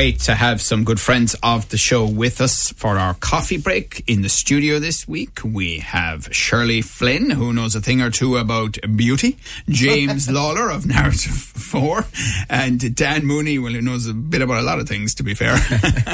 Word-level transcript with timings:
great 0.00 0.18
to 0.18 0.34
have 0.34 0.62
some 0.62 0.82
good 0.82 0.98
friends 0.98 1.36
of 1.42 1.68
the 1.68 1.76
show 1.76 2.06
with 2.06 2.40
us 2.40 2.72
for 2.72 2.96
our 2.98 3.12
coffee 3.12 3.58
break 3.58 4.02
in 4.06 4.22
the 4.22 4.30
studio 4.30 4.78
this 4.78 5.06
week. 5.06 5.40
We 5.44 5.80
have 5.80 6.34
Shirley 6.34 6.80
Flynn, 6.80 7.28
who 7.28 7.52
knows 7.52 7.74
a 7.74 7.82
thing 7.82 8.00
or 8.00 8.08
two 8.08 8.38
about 8.38 8.78
beauty, 8.96 9.36
James 9.68 10.26
Lawlor 10.26 10.74
of 10.74 10.86
Narrative 10.86 11.34
4, 11.34 12.06
and 12.48 12.96
Dan 12.96 13.26
Mooney, 13.26 13.58
well, 13.58 13.74
who 13.74 13.82
knows 13.82 14.06
a 14.06 14.14
bit 14.14 14.40
about 14.40 14.62
a 14.62 14.62
lot 14.62 14.78
of 14.78 14.88
things, 14.88 15.14
to 15.16 15.22
be 15.22 15.34
fair, 15.34 15.58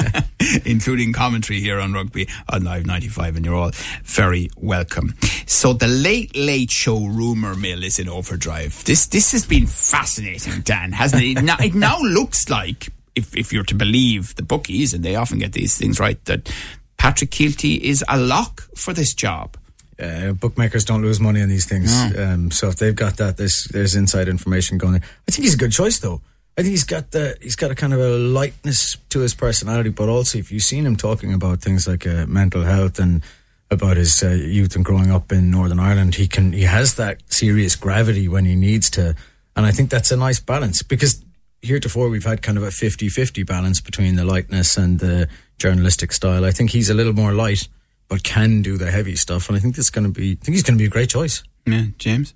including 0.65 1.13
commentary 1.13 1.61
here 1.61 1.79
on 1.79 1.93
rugby 1.93 2.27
on 2.49 2.65
Live 2.65 2.85
95, 2.85 3.37
and 3.37 3.45
you're 3.45 3.55
all 3.55 3.71
very 4.03 4.49
welcome. 4.57 5.15
So 5.45 5.71
the 5.71 5.87
Late 5.87 6.35
Late 6.35 6.71
Show 6.71 7.05
rumour 7.05 7.55
mill 7.55 7.85
is 7.85 7.99
in 7.99 8.09
overdrive. 8.09 8.83
This 8.83 9.05
this 9.05 9.31
has 9.31 9.45
been 9.45 9.65
fascinating, 9.65 10.59
Dan, 10.63 10.91
hasn't 10.91 11.23
it? 11.23 11.37
It 11.37 11.43
now, 11.43 11.55
it 11.57 11.73
now 11.73 12.01
looks 12.01 12.49
like 12.49 12.89
if, 13.17 13.35
if 13.35 13.51
you're 13.51 13.63
to 13.63 13.75
believe 13.75 14.35
the 14.35 14.43
bookies, 14.43 14.93
and 14.93 15.03
they 15.03 15.15
often 15.15 15.39
get 15.39 15.53
these 15.53 15.77
things 15.77 15.99
right, 15.99 16.23
that 16.25 16.49
Patrick 16.97 17.31
Kielty 17.31 17.79
is 17.81 18.03
a 18.07 18.17
lock 18.17 18.61
for 18.75 18.93
this 18.93 19.13
job. 19.13 19.57
Uh, 19.99 20.31
bookmakers 20.33 20.85
don't 20.85 21.01
lose 21.01 21.19
money 21.19 21.41
on 21.41 21.49
these 21.49 21.65
things. 21.65 21.91
No. 22.13 22.23
Um, 22.23 22.51
so 22.51 22.67
if 22.67 22.75
they've 22.75 22.95
got 22.95 23.17
that, 23.17 23.37
there's 23.37 23.65
there's 23.65 23.95
inside 23.95 24.27
information 24.27 24.77
going 24.77 24.93
there. 24.93 25.09
I 25.27 25.31
think 25.31 25.43
he's 25.43 25.55
a 25.55 25.57
good 25.57 25.71
choice 25.71 25.99
though. 25.99 26.21
I 26.57 26.61
think 26.61 26.71
he's 26.71 26.83
got 26.83 27.11
the 27.11 27.37
he's 27.41 27.55
got 27.55 27.71
a 27.71 27.75
kind 27.75 27.93
of 27.93 27.99
a 27.99 28.17
lightness 28.17 28.97
to 29.09 29.19
his 29.19 29.33
personality, 29.33 29.89
but 29.89 30.09
also 30.09 30.37
if 30.37 30.51
you've 30.51 30.63
seen 30.63 30.85
him 30.85 30.95
talking 30.95 31.33
about 31.33 31.61
things 31.61 31.87
like 31.87 32.05
uh, 32.05 32.25
mental 32.27 32.63
health 32.63 32.99
and 32.99 33.23
about 33.69 33.97
his 33.97 34.23
uh, 34.23 34.29
youth 34.29 34.75
and 34.75 34.85
growing 34.85 35.11
up 35.11 35.31
in 35.31 35.51
Northern 35.51 35.79
Ireland, 35.79 36.15
he 36.15 36.27
can 36.27 36.53
he 36.53 36.63
has 36.63 36.95
that 36.95 37.21
serious 37.31 37.75
gravity 37.75 38.27
when 38.27 38.45
he 38.45 38.55
needs 38.55 38.89
to, 38.91 39.15
and 39.55 39.65
I 39.65 39.71
think 39.71 39.89
that's 39.89 40.11
a 40.11 40.17
nice 40.17 40.39
balance 40.39 40.83
because 40.83 41.23
heretofore 41.61 42.09
we've 42.09 42.25
had 42.25 42.41
kind 42.41 42.57
of 42.57 42.63
a 42.63 42.69
50-50 42.69 43.45
balance 43.45 43.81
between 43.81 44.15
the 44.15 44.25
lightness 44.25 44.77
and 44.77 44.99
the 44.99 45.27
journalistic 45.57 46.11
style. 46.11 46.45
I 46.45 46.51
think 46.51 46.71
he's 46.71 46.89
a 46.89 46.93
little 46.93 47.13
more 47.13 47.33
light, 47.33 47.67
but 48.07 48.23
can 48.23 48.61
do 48.61 48.77
the 48.77 48.91
heavy 48.91 49.15
stuff, 49.15 49.49
and 49.49 49.57
I 49.57 49.59
think 49.59 49.75
this 49.75 49.85
is 49.85 49.89
going 49.89 50.05
to 50.05 50.11
be. 50.11 50.33
I 50.41 50.45
think 50.45 50.55
he's 50.55 50.63
going 50.63 50.77
to 50.77 50.81
be 50.81 50.87
a 50.87 50.89
great 50.89 51.09
choice. 51.09 51.43
Yeah, 51.65 51.85
James. 51.97 52.33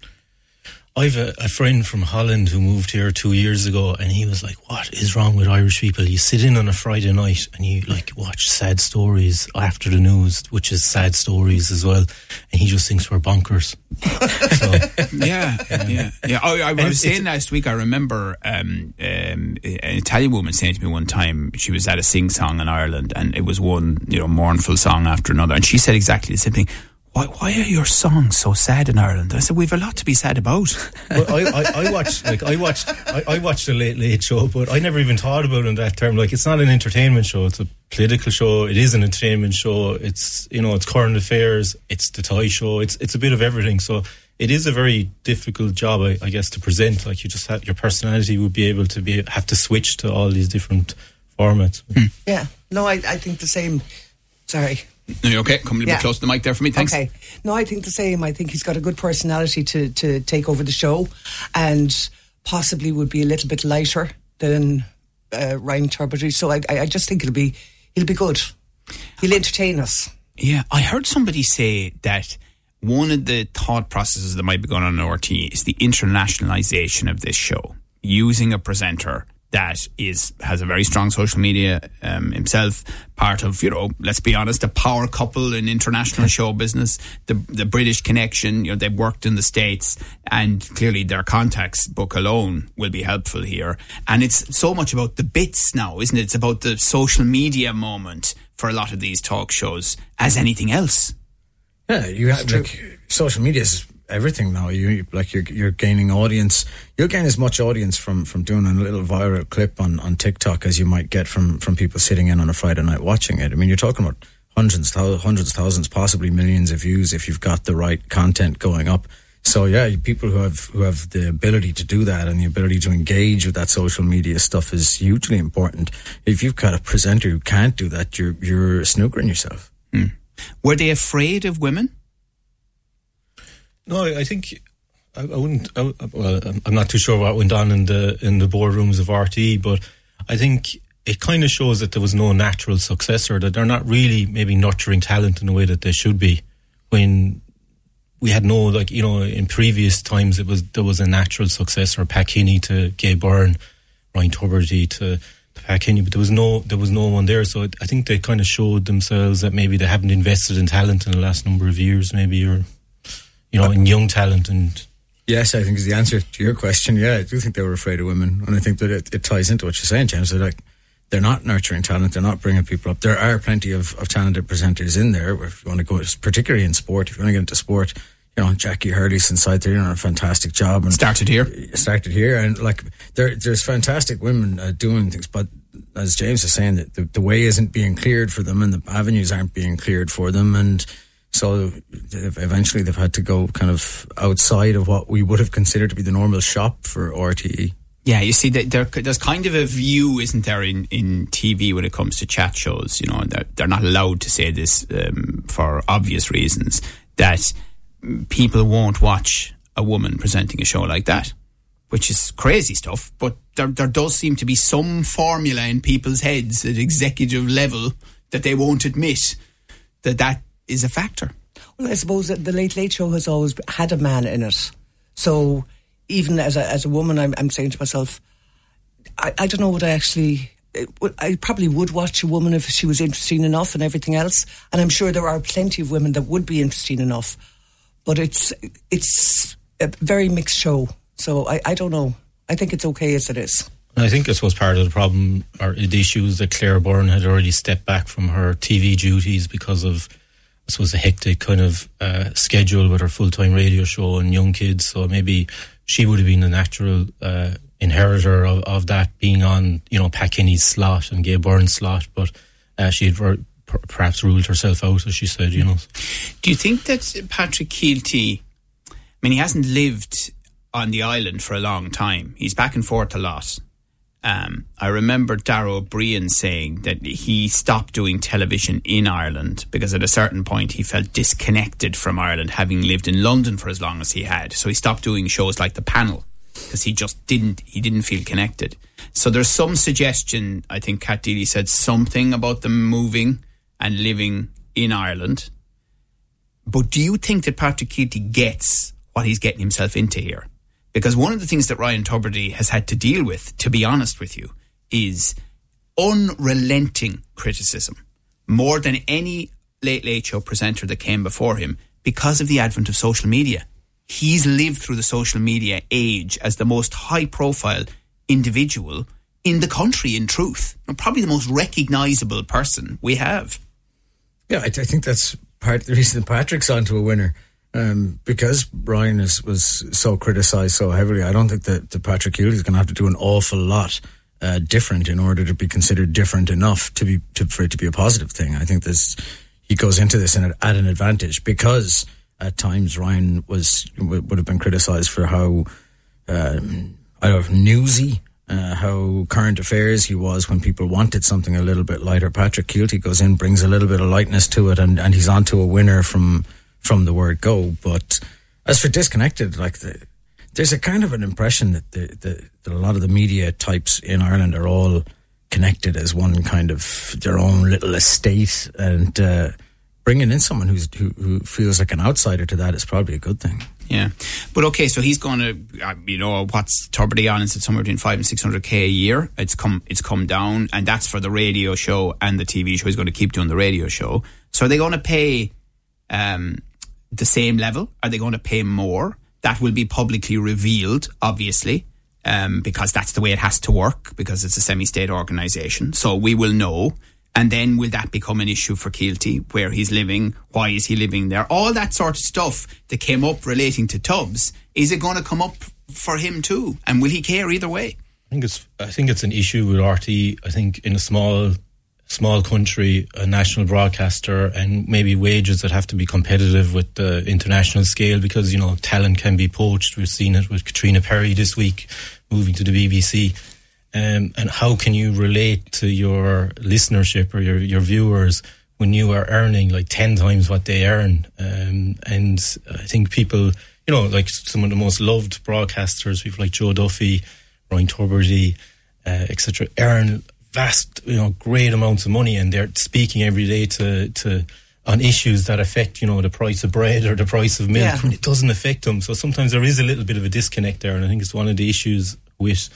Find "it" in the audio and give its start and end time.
23.33-23.45, 35.65-35.67, 38.65-38.77, 44.39-44.49, 96.17-96.21, 113.39-113.51, 141.05-141.19, 150.39-150.47, 157.63-157.75, 168.91-169.13, 169.13-169.23, 201.83-201.93, 224.43-224.71, 243.29-243.37, 337.63-337.71, 354.71-354.79, 393.31-393.39, 404.91-404.97, 420.35-420.49, 448.11-448.21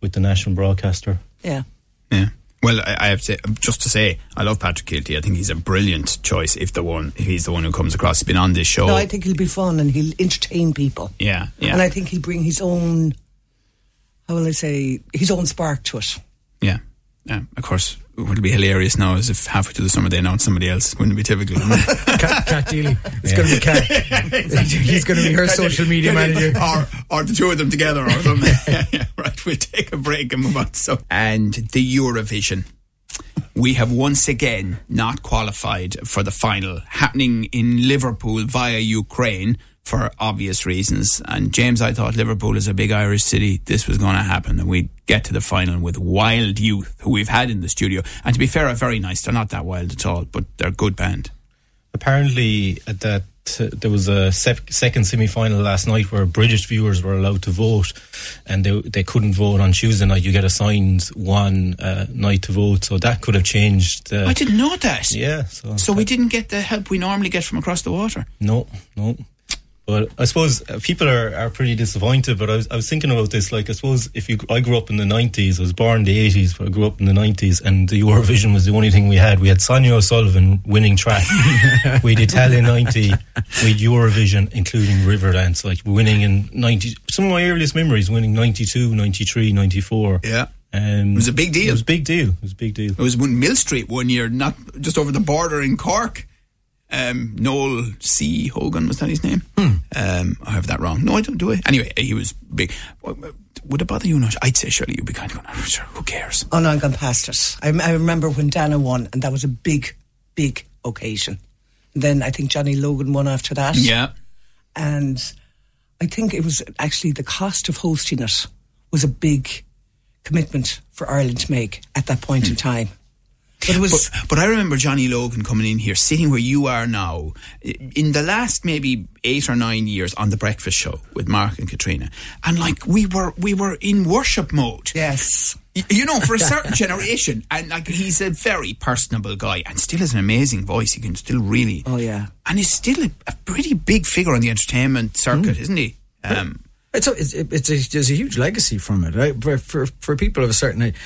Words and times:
with 0.00 0.12
the 0.12 0.20
national 0.20 0.54
broadcaster. 0.54 1.18
Yeah. 1.42 1.62
Yeah. 2.10 2.28
Well, 2.62 2.80
I, 2.80 2.96
I 3.00 3.06
have 3.08 3.22
to 3.22 3.36
just 3.60 3.82
to 3.82 3.88
say, 3.88 4.18
I 4.36 4.42
love 4.42 4.58
Patrick 4.58 4.86
Kielty. 4.86 5.16
I 5.16 5.20
think 5.20 5.36
he's 5.36 5.48
a 5.50 5.54
brilliant 5.54 6.22
choice. 6.22 6.56
If 6.56 6.72
the 6.72 6.82
one, 6.82 7.12
if 7.16 7.24
he's 7.26 7.44
the 7.44 7.52
one 7.52 7.64
who 7.64 7.72
comes 7.72 7.94
across, 7.94 8.18
he's 8.20 8.26
been 8.26 8.36
on 8.36 8.52
this 8.54 8.66
show. 8.66 8.86
No, 8.86 8.96
I 8.96 9.06
think 9.06 9.24
he'll 9.24 9.34
be 9.36 9.46
fun 9.46 9.80
and 9.80 9.90
he'll 9.90 10.12
entertain 10.18 10.74
people. 10.74 11.10
yeah, 11.18 11.46
yeah, 11.58 11.72
And 11.72 11.80
I 11.82 11.88
think 11.88 12.08
he'll 12.08 12.20
bring 12.20 12.42
his 12.42 12.60
own, 12.60 13.14
how 14.28 14.34
will 14.34 14.46
I 14.46 14.50
say, 14.50 15.00
his 15.14 15.30
own 15.30 15.46
spark 15.46 15.82
to 15.84 15.98
it. 15.98 16.18
yeah, 16.60 16.78
yeah. 17.24 17.40
Of 17.56 17.62
course, 17.62 17.96
it 18.16 18.22
would 18.22 18.42
be 18.42 18.50
hilarious 18.50 18.98
now 18.98 19.14
as 19.14 19.30
if 19.30 19.46
halfway 19.46 19.72
through 19.72 19.84
the 19.84 19.90
summer 19.90 20.08
they 20.08 20.18
announced 20.18 20.44
somebody 20.44 20.68
else. 20.68 20.94
Wouldn't 20.96 21.12
it 21.12 21.16
be 21.16 21.22
typical? 21.22 21.56
Cat, 22.18 22.46
Cat 22.46 22.66
Deeley. 22.66 22.96
It's 23.22 23.32
going 23.32 23.48
to 23.48 23.54
be 23.54 23.60
Cat. 23.60 24.64
He's 24.66 25.04
going 25.04 25.20
to 25.20 25.28
be 25.28 25.32
her 25.34 25.46
social 25.46 25.86
media 25.86 26.12
manager. 26.12 26.58
or, 26.58 26.86
or 27.10 27.24
the 27.24 27.34
two 27.34 27.50
of 27.50 27.58
them 27.58 27.70
together 27.70 28.04
or 28.04 28.10
something. 28.22 28.52
Yeah, 28.92 29.04
right, 29.16 29.46
we'll 29.46 29.56
take 29.56 29.92
a 29.92 29.96
break 29.96 30.32
and 30.32 30.42
move 30.42 30.56
on. 30.56 30.72
So, 30.74 30.98
and 31.10 31.54
the 31.54 31.96
Eurovision. 31.96 32.64
We 33.54 33.74
have 33.74 33.92
once 33.92 34.26
again 34.28 34.80
not 34.88 35.22
qualified 35.22 35.96
for 36.08 36.22
the 36.22 36.30
final, 36.30 36.80
happening 36.88 37.44
in 37.44 37.86
Liverpool 37.88 38.44
via 38.46 38.78
Ukraine 38.78 39.58
for 39.90 40.10
obvious 40.20 40.64
reasons. 40.64 41.20
And 41.26 41.52
James, 41.52 41.82
I 41.82 41.92
thought 41.92 42.14
Liverpool 42.14 42.56
is 42.56 42.68
a 42.68 42.74
big 42.74 42.92
Irish 42.92 43.24
city. 43.24 43.60
This 43.64 43.88
was 43.88 43.98
going 43.98 44.14
to 44.14 44.22
happen, 44.22 44.60
and 44.60 44.68
we'd 44.68 44.88
get 45.06 45.24
to 45.24 45.32
the 45.32 45.40
final 45.40 45.80
with 45.80 45.98
Wild 45.98 46.60
Youth, 46.60 46.94
who 47.00 47.10
we've 47.10 47.28
had 47.28 47.50
in 47.50 47.60
the 47.60 47.68
studio. 47.68 48.02
And 48.24 48.32
to 48.32 48.38
be 48.38 48.46
fair, 48.46 48.68
are 48.68 48.74
very 48.74 49.00
nice. 49.00 49.22
They're 49.22 49.34
not 49.34 49.48
that 49.50 49.64
wild 49.64 49.90
at 49.92 50.06
all, 50.06 50.24
but 50.24 50.44
they're 50.56 50.68
a 50.68 50.72
good 50.72 50.94
band. 50.94 51.32
Apparently, 51.92 52.80
at 52.86 53.00
that 53.00 53.24
there 53.58 53.90
was 53.90 54.06
a 54.06 54.30
second 54.30 55.04
semi-final 55.04 55.60
last 55.60 55.88
night 55.88 56.12
where 56.12 56.24
British 56.24 56.68
viewers 56.68 57.02
were 57.02 57.14
allowed 57.14 57.42
to 57.42 57.50
vote, 57.50 57.92
and 58.46 58.62
they 58.64 58.80
they 58.82 59.02
couldn't 59.02 59.34
vote 59.34 59.60
on 59.60 59.72
Tuesday 59.72 60.06
night. 60.06 60.22
You 60.22 60.30
get 60.30 60.44
assigned 60.44 61.02
one 61.16 61.74
uh, 61.80 62.06
night 62.14 62.42
to 62.42 62.52
vote, 62.52 62.84
so 62.84 62.98
that 62.98 63.22
could 63.22 63.34
have 63.34 63.42
changed. 63.42 64.12
Uh, 64.12 64.26
I 64.26 64.34
didn't 64.34 64.56
know 64.56 64.76
that. 64.76 65.10
yeah, 65.10 65.44
so, 65.44 65.76
So 65.76 65.92
we 65.92 66.04
didn't 66.04 66.28
get 66.28 66.50
the 66.50 66.60
help 66.60 66.90
we 66.90 66.98
normally 66.98 67.30
get 67.30 67.42
from 67.42 67.58
across 67.58 67.82
the 67.82 67.90
water. 67.90 68.24
no, 68.38 68.68
no. 68.94 69.16
But 69.90 70.08
I 70.18 70.24
suppose 70.24 70.62
uh, 70.70 70.78
people 70.82 71.08
are, 71.08 71.34
are 71.34 71.50
pretty 71.50 71.74
disappointed. 71.74 72.38
But 72.38 72.48
I 72.48 72.56
was, 72.56 72.68
I 72.70 72.76
was 72.76 72.88
thinking 72.88 73.10
about 73.10 73.30
this. 73.30 73.50
Like, 73.50 73.68
I 73.68 73.72
suppose 73.72 74.08
if 74.14 74.28
you, 74.28 74.38
I 74.48 74.60
grew 74.60 74.76
up 74.76 74.88
in 74.88 74.96
the 74.98 75.04
90s, 75.04 75.58
I 75.58 75.62
was 75.62 75.72
born 75.72 75.98
in 75.98 76.04
the 76.04 76.30
80s, 76.30 76.56
but 76.56 76.68
I 76.68 76.70
grew 76.70 76.86
up 76.86 77.00
in 77.00 77.06
the 77.06 77.12
90s, 77.12 77.60
and 77.64 77.88
the 77.88 78.00
Eurovision 78.00 78.52
was 78.54 78.64
the 78.64 78.72
only 78.72 78.90
thing 78.90 79.08
we 79.08 79.16
had. 79.16 79.40
We 79.40 79.48
had 79.48 79.60
Sonia 79.60 79.94
O'Sullivan 79.94 80.62
winning 80.64 80.96
track. 80.96 81.24
we 82.04 82.14
had 82.14 82.22
Italia 82.22 82.62
90. 82.62 83.00
We 83.00 83.72
had 83.72 83.80
Eurovision, 83.80 84.52
including 84.52 84.96
Riverdance, 84.98 85.64
like 85.64 85.78
winning 85.84 86.22
in 86.22 86.48
90. 86.52 86.94
Some 87.10 87.24
of 87.26 87.32
my 87.32 87.44
earliest 87.50 87.74
memories 87.74 88.10
winning 88.10 88.32
92, 88.32 88.94
93, 88.94 89.52
94. 89.52 90.20
Yeah. 90.22 90.46
Um, 90.72 91.12
It 91.12 91.16
was 91.16 91.28
a 91.28 91.32
big 91.32 91.52
deal. 91.52 91.68
It 91.68 91.72
was 91.72 91.82
a 91.82 91.84
big 91.84 92.04
deal. 92.04 92.28
It 92.28 92.42
was 92.42 92.52
a 92.52 92.56
big 92.56 92.74
deal. 92.74 92.92
It 92.92 92.98
was 92.98 93.16
when 93.16 93.40
Millstreet 93.40 93.88
one 93.88 94.08
year, 94.08 94.28
not 94.28 94.54
just 94.80 94.96
over 94.98 95.10
the 95.10 95.18
border 95.20 95.60
in 95.60 95.76
Cork. 95.76 96.26
Um, 96.92 97.36
Noel 97.38 97.84
C. 98.00 98.48
Hogan 98.48 98.88
was 98.88 98.98
that 98.98 99.08
his 99.08 99.22
name? 99.22 99.42
Um, 99.56 100.36
I 100.44 100.50
have 100.50 100.66
that 100.68 100.80
wrong. 100.80 101.04
No, 101.04 101.14
I 101.14 101.20
don't 101.20 101.38
do 101.38 101.50
it. 101.50 101.60
Anyway, 101.66 101.92
he 101.96 102.14
was 102.14 102.32
big. 102.32 102.72
Would 103.02 103.82
it 103.82 103.86
bother 103.86 104.08
you? 104.08 104.18
Not? 104.18 104.34
I'd 104.42 104.56
say 104.56 104.70
surely 104.70 104.94
you'd 104.96 105.06
be 105.06 105.12
kind 105.12 105.30
of 105.30 105.36
going, 105.36 105.46
oh, 105.50 105.62
sure, 105.62 105.84
who 105.86 106.02
cares? 106.02 106.44
Oh 106.50 106.58
no, 106.60 106.70
I've 106.70 106.80
gone 106.80 106.92
past 106.94 107.28
it. 107.28 107.56
I, 107.62 107.68
I 107.86 107.92
remember 107.92 108.28
when 108.30 108.48
Dana 108.48 108.78
won, 108.78 109.08
and 109.12 109.22
that 109.22 109.30
was 109.32 109.44
a 109.44 109.48
big, 109.48 109.94
big 110.34 110.64
occasion. 110.84 111.38
Then 111.94 112.22
I 112.22 112.30
think 112.30 112.50
Johnny 112.50 112.74
Logan 112.76 113.12
won 113.12 113.28
after 113.28 113.54
that. 113.54 113.76
Yeah. 113.76 114.10
and 114.76 115.20
I 116.00 116.06
think 116.06 116.32
it 116.32 116.44
was 116.44 116.62
actually 116.78 117.12
the 117.12 117.22
cost 117.22 117.68
of 117.68 117.76
hosting 117.76 118.20
it 118.20 118.46
was 118.90 119.04
a 119.04 119.08
big 119.08 119.64
commitment 120.24 120.80
for 120.92 121.08
Ireland 121.10 121.40
to 121.40 121.50
make 121.50 121.82
at 121.94 122.06
that 122.06 122.20
point 122.22 122.48
in 122.48 122.56
time. 122.56 122.88
But 123.66 123.76
it 123.76 123.78
was 123.80 124.10
But, 124.10 124.28
but 124.30 124.38
I 124.38 124.46
remember 124.46 124.76
Johnny 124.76 125.08
Logan 125.08 125.42
coming 125.44 125.66
in 125.70 125.78
here, 125.78 125.94
sitting 125.94 126.30
where 126.30 126.38
you 126.40 126.66
are 126.66 126.86
now, 126.86 127.32
in 127.62 128.12
the 128.12 128.22
last 128.22 128.64
maybe 128.64 129.06
eight 129.22 129.48
or 129.50 129.56
nine 129.56 129.86
years 129.86 130.14
on 130.14 130.30
the 130.30 130.36
Breakfast 130.36 130.78
Show 130.78 131.00
with 131.14 131.28
Mark 131.28 131.58
and 131.58 131.68
Katrina, 131.68 132.10
and 132.44 132.58
like 132.58 132.86
we 132.86 133.06
were, 133.06 133.32
we 133.38 133.52
were 133.54 133.76
in 133.80 134.04
worship 134.08 134.52
mode. 134.52 134.90
yes. 134.94 135.56
You 135.88 136.04
know, 136.04 136.18
for 136.20 136.34
a 136.34 136.38
certain 136.38 136.72
generation, 136.84 137.44
and 137.50 137.68
like 137.68 137.86
he's 137.86 138.20
a 138.20 138.30
very 138.30 138.72
personable 138.74 139.36
guy, 139.36 139.62
and 139.66 139.78
still 139.78 140.00
has 140.00 140.12
an 140.12 140.18
amazing 140.18 140.64
voice. 140.66 140.94
He 140.94 141.00
can 141.00 141.14
still 141.14 141.40
really, 141.40 141.84
Oh, 141.86 141.96
yeah. 141.96 142.26
and 142.46 142.58
he's 142.58 142.72
still 142.72 143.04
a, 143.04 143.10
a 143.28 143.34
pretty 143.44 143.74
big 143.74 144.04
figure 144.04 144.34
on 144.34 144.40
the 144.40 144.50
entertainment 144.50 145.16
circuit, 145.16 145.56
Mm. 145.56 145.60
isn't 145.60 145.76
he? 145.76 145.96
Um, 146.24 146.64
It's 146.92 147.06
a, 147.06 147.12
it's, 147.12 147.34
it's 147.34 147.70
a, 147.70 147.88
there's 147.92 148.10
a 148.10 148.14
huge 148.16 148.36
legacy 148.36 148.78
from 148.78 149.04
it, 149.04 149.14
right? 149.14 149.40
For, 149.40 149.58
for, 149.58 149.86
for 150.00 150.16
people 150.16 150.42
of 150.42 150.50
a 150.50 150.54
certain 150.54 150.82
age. 150.82 150.96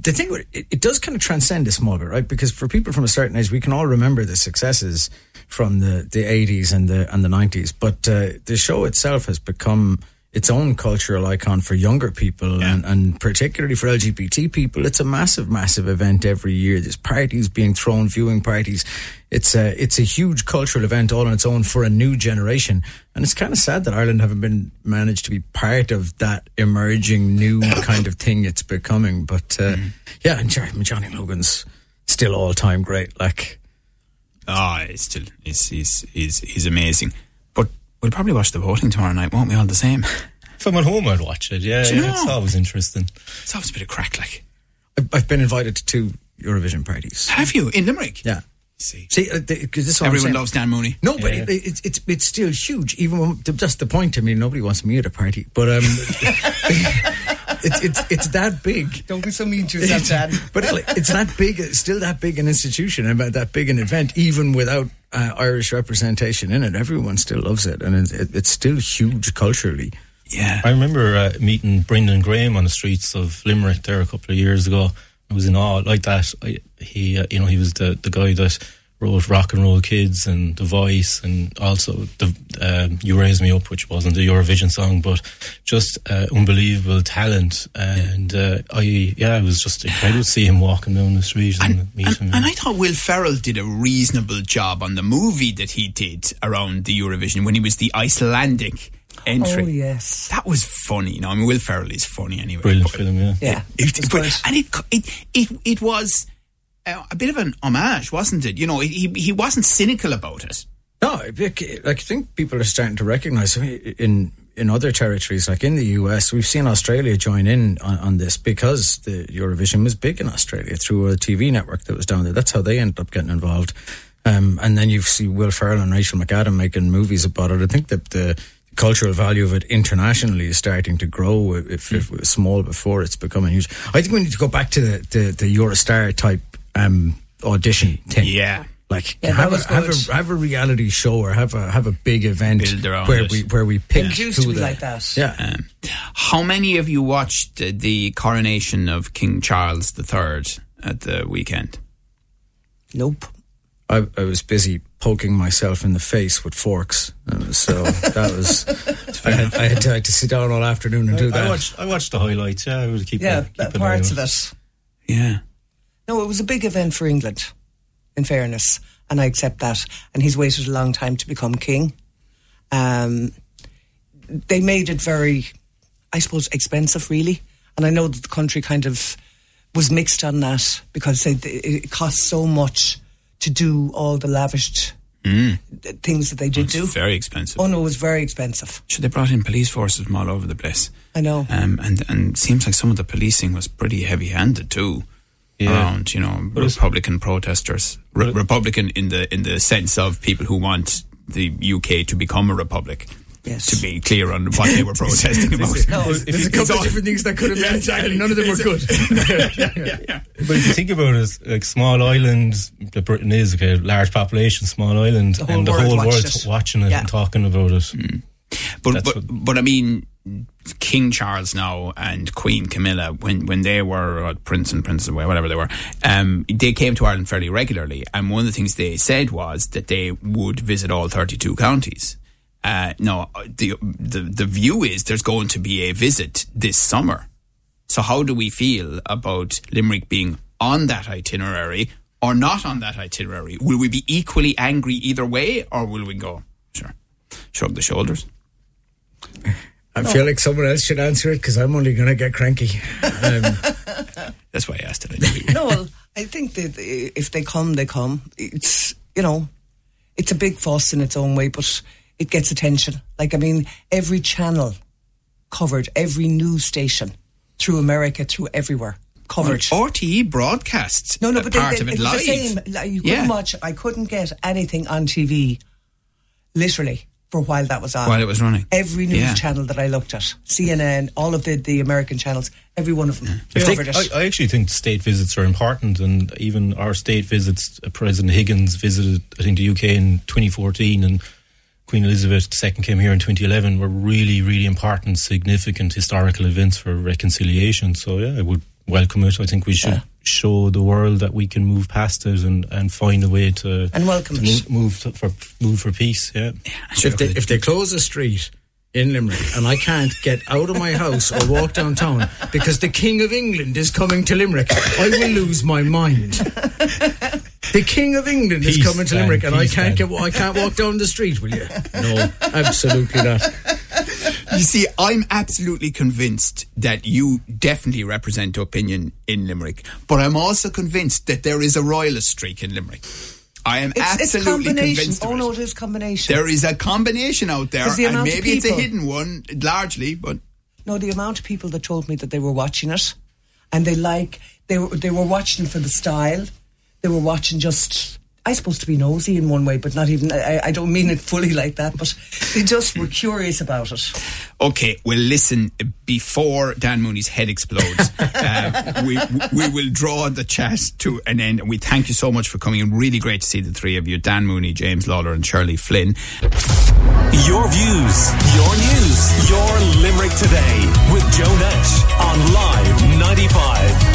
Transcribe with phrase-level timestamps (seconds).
[0.00, 2.26] The thing, it, it does kind of transcend a small bit, right?
[2.26, 5.08] Because for people from a certain age, we can all remember the successes
[5.46, 7.72] from the, the 80s and the, and the 90s.
[7.78, 10.00] But uh, the show itself has become
[10.34, 12.74] its own cultural icon for younger people Yeah.
[12.74, 14.84] and, and particularly for LGBT people.
[14.84, 16.80] It's a massive, massive event every year.
[16.80, 18.84] There's parties being thrown, viewing parties.
[19.30, 22.82] It's a, it's a huge cultural event all on its own for a new generation.
[23.14, 26.50] And it's kind of sad that Ireland haven't been managed to be part of that
[26.58, 29.24] emerging new kind of thing it's becoming.
[29.26, 29.76] But uh,
[30.24, 31.64] yeah, and Johnny, Johnny Logan's
[32.06, 33.18] still all time great.
[33.20, 33.60] Like,
[34.48, 37.12] ah, it's still, he's, he's, he's, he's amazing.
[38.04, 39.54] But we'll probably watch the voting tomorrow night, won't we?
[39.54, 40.04] All the same.
[40.04, 41.62] If I'm at home, I'd watch it.
[41.62, 43.04] Yeah, yeah it's always interesting.
[43.04, 44.44] It's always a bit of crack, like.
[44.98, 47.30] I've, I've been invited to two Eurovision parties.
[47.30, 48.22] Have you in Limerick?
[48.22, 48.40] Yeah.
[48.76, 50.34] See, See, uh, the, 'cause this is what I'm everyone saying.
[50.34, 50.96] loves Dan Mooney.
[51.02, 51.44] No, but Yeah.
[51.44, 52.94] it, it's it's it's still huge.
[52.96, 54.18] Even when, that's the point.
[54.18, 55.76] I mean, nobody wants me at a party, but um,
[57.64, 59.06] it's it's it's that big.
[59.06, 60.32] Don't be so mean to yourself, Dan.
[60.52, 61.58] But like, it's that big.
[61.58, 65.72] It's still that big an institution, about that big an event, even without uh, Irish
[65.72, 66.74] representation in it.
[66.74, 69.92] Everyone still loves it, and it's, it, it's still huge culturally.
[70.26, 70.60] Yeah.
[70.64, 74.38] I remember uh, meeting Brendan Graham on the streets of Limerick there a couple of
[74.38, 74.88] years ago.
[75.30, 76.32] I was in awe like that.
[76.42, 78.58] I, he, uh, you know, he was the, the guy that
[79.00, 83.50] wrote Rock and Roll Kids and The Voice, and also the um, You Raise Me
[83.52, 85.20] Up, which wasn't a Eurovision song, but
[85.64, 87.66] just uh, unbelievable talent.
[87.74, 91.58] And uh, I, yeah, it was just incredible to see him walking down the street
[91.62, 92.30] and, And, meet and, him.
[92.34, 96.32] and I thought Will Ferrell did a reasonable job on the movie that he did
[96.42, 98.90] around the Eurovision when he was the Icelandic
[99.26, 99.62] entry.
[99.62, 100.28] Oh, yes.
[100.28, 101.12] That was funny.
[101.12, 102.62] You know, I mean, Will Ferrell is funny anyway.
[102.62, 103.34] Brilliant but- film, yeah.
[103.40, 103.62] Yeah.
[103.78, 106.26] It, it's but- and it, it, it, it was
[106.86, 108.58] a bit of an homage, wasn't it?
[108.58, 110.66] You know, he, he wasn't cynical about it.
[111.02, 115.84] No, I think people are starting to recognise in in other territories, like in the
[115.98, 120.28] US, we've seen Australia join in on, on this because the Eurovision was big in
[120.28, 122.32] Australia through a TV network that was down there.
[122.32, 123.72] That's how they ended up getting involved.
[124.24, 127.62] Um, and then you see Will Ferrell and Rachel McAdam making movies about it.
[127.62, 128.40] I think that the
[128.76, 131.54] cultural value of it internationally is starting to grow.
[131.54, 133.68] If, if it was small before, it's becoming huge.
[133.92, 136.40] I think we need to go back to the the, the Eurostar type
[136.74, 138.26] um, audition thing.
[138.26, 138.64] Yeah.
[138.90, 141.92] Like Yeah, have, a, have a have a reality show or have a have a
[141.92, 143.30] big event where it.
[143.32, 145.16] we where we pick It used to who be the- like that.
[145.16, 145.64] Yeah, Um,
[146.14, 150.42] how many of you watched uh, the coronation of King Charles III
[150.82, 151.78] at the weekend?
[152.92, 153.24] Nope.
[153.88, 158.66] I, I was busy poking myself in the face with forks, uh, so that was
[159.26, 161.46] I had, I had, to, I had to sit down all afternoon and do that.
[161.46, 162.66] I watched, I watched the highlights.
[162.66, 163.20] Yeah, I was keep.
[163.20, 164.22] Yeah, an- keep that an eye parts of it.
[164.22, 164.52] it.
[165.06, 165.38] Yeah.
[166.06, 167.52] No, it was a big event for England,
[168.16, 169.84] in fairness, and I accept that.
[170.12, 171.94] And he's waited a long time to become king.
[172.70, 173.32] Um,
[174.28, 175.46] they made it very,
[176.12, 177.40] I suppose, expensive, really.
[177.76, 179.16] And I know that the country kind of
[179.74, 182.98] was mixed on that because it costs so much
[183.40, 184.92] to do all the lavished
[186.02, 186.86] things that they did do.
[186.86, 187.58] very expensive.
[187.58, 188.82] Oh no, it was very expensive.
[188.88, 190.90] So they brought in police forces from all over the place.
[191.14, 191.46] I know.
[191.48, 195.04] Um, and and seems like some of the policing was pretty heavy-handed too.
[195.64, 195.72] Yeah.
[195.72, 200.46] Around, you know, it's- Republican protesters, Re- Republican in the in the sense of people
[200.46, 203.06] who want the UK to become a republic.
[203.44, 203.66] Yes.
[203.66, 205.76] To be clear on what they were protesting about.
[205.88, 208.48] No, There's a couple of different things that could have been, and none of them
[208.48, 208.80] were good.
[210.46, 212.54] But if you think about it, like small island,
[212.92, 216.46] that Britain is okay, large population, small island, The and the whole watched world it.
[216.46, 217.00] watching it Yeah.
[217.00, 217.84] and talking about it.
[217.84, 218.16] Hmm.
[218.82, 220.06] But That's but, what- but I mean,
[220.80, 225.48] King Charles now and Queen Camilla, when when they were uh, Prince and Princess, whatever
[225.48, 225.68] they were,
[226.02, 228.04] um, they came to Ireland fairly regularly.
[228.14, 232.16] And one of the things they said was that they would visit all thirty-two counties.
[232.62, 237.28] Uh, no, the the the view is there's going to be a visit this summer.
[237.86, 241.90] So how do we feel about Limerick being on that itinerary
[242.22, 243.58] or not on that itinerary?
[243.60, 246.42] Will we be equally angry either way, or will we go
[246.74, 246.94] sure,
[247.52, 248.24] shrug the shoulders?
[249.96, 252.68] I feel like someone else should answer it because I'm only going to get cranky.
[253.02, 253.42] Um,
[254.52, 255.12] That's why I asked it.
[255.48, 255.86] I no, well,
[256.16, 258.22] I think that if they come, they come.
[258.36, 259.48] It's you know,
[260.16, 261.82] it's a big fuss in its own way, but
[262.18, 263.00] it gets attention.
[263.18, 264.74] Like I mean, every channel
[265.50, 267.12] covered, every news station
[267.58, 268.96] through America, through everywhere
[269.28, 269.60] covered.
[269.60, 272.12] RTE E broadcasts no, no, but part they- of it, it live.
[272.18, 272.58] the same.
[272.66, 273.28] Like, you couldn't Yeah.
[273.28, 273.54] watch.
[273.62, 275.60] I couldn't get anything on TV,
[276.54, 278.08] literally, for while that was on.
[278.08, 278.64] While it was running.
[278.70, 279.34] Every news Yeah.
[279.34, 283.20] channel that I looked at, CNN, all of the, the American channels, every one of
[283.20, 283.96] them If they- covered it.
[284.14, 288.32] I, I actually think state visits are important, and even our state visits, uh, President
[288.32, 291.20] Higgins visited, I think, the UK in 2014, and
[291.86, 296.94] Queen Elizabeth II came here in 2011, were really, really important, significant historical events for
[296.94, 297.94] reconciliation.
[297.94, 299.40] So, yeah, I would welcome it.
[299.40, 300.00] I think we should Yeah.
[300.26, 303.90] Show the world that we can move past it and, and find a way to
[303.92, 306.32] And welcome to move, move to, for move for peace.
[306.34, 306.52] Yeah.
[307.04, 308.50] if they if they close a street
[308.94, 312.88] in Limerick and I can't get out of my house or walk downtown because the
[312.88, 316.34] King of England is coming to Limerick, I will lose my mind.
[317.72, 320.08] The King of England is coming to Dan, Limerick and I can't Dan.
[320.08, 321.42] get I can't walk down the street.
[321.42, 321.66] Will you?
[321.92, 323.40] No, absolutely not.
[324.58, 330.70] You see, I'm absolutely convinced that you definitely represent opinion in Limerick, but I'm also
[330.70, 333.04] convinced that there is a royalist streak in Limerick.
[333.66, 334.96] I am it's, it's absolutely combination.
[334.96, 335.24] convinced.
[335.24, 336.34] Oh no, it is combination.
[336.34, 340.38] There is a combination out there, the and maybe it's a hidden one, largely, but
[340.84, 343.14] No, the amount of people that told me that they were watching it,
[343.72, 346.44] and they like they were they were watching for the style.
[347.00, 348.18] They were watching just.
[348.46, 350.30] I suppose to be nosy in one way, but not even.
[350.30, 352.14] I, I don't mean it fully like that, but
[352.54, 354.12] they just were curious about it.
[354.60, 355.72] Okay, well, listen.
[356.04, 359.18] Before Dan Mooney's head explodes, uh, we
[359.56, 361.60] we will draw the chat to an end.
[361.60, 362.82] And we thank you so much for coming.
[362.82, 365.76] And really great to see the three of you: Dan Mooney, James Lawlor, and Shirley
[365.76, 366.14] Flynn.
[367.48, 368.16] Your views,
[368.54, 374.13] your news, your Limerick today with Joe Nash on Live 95.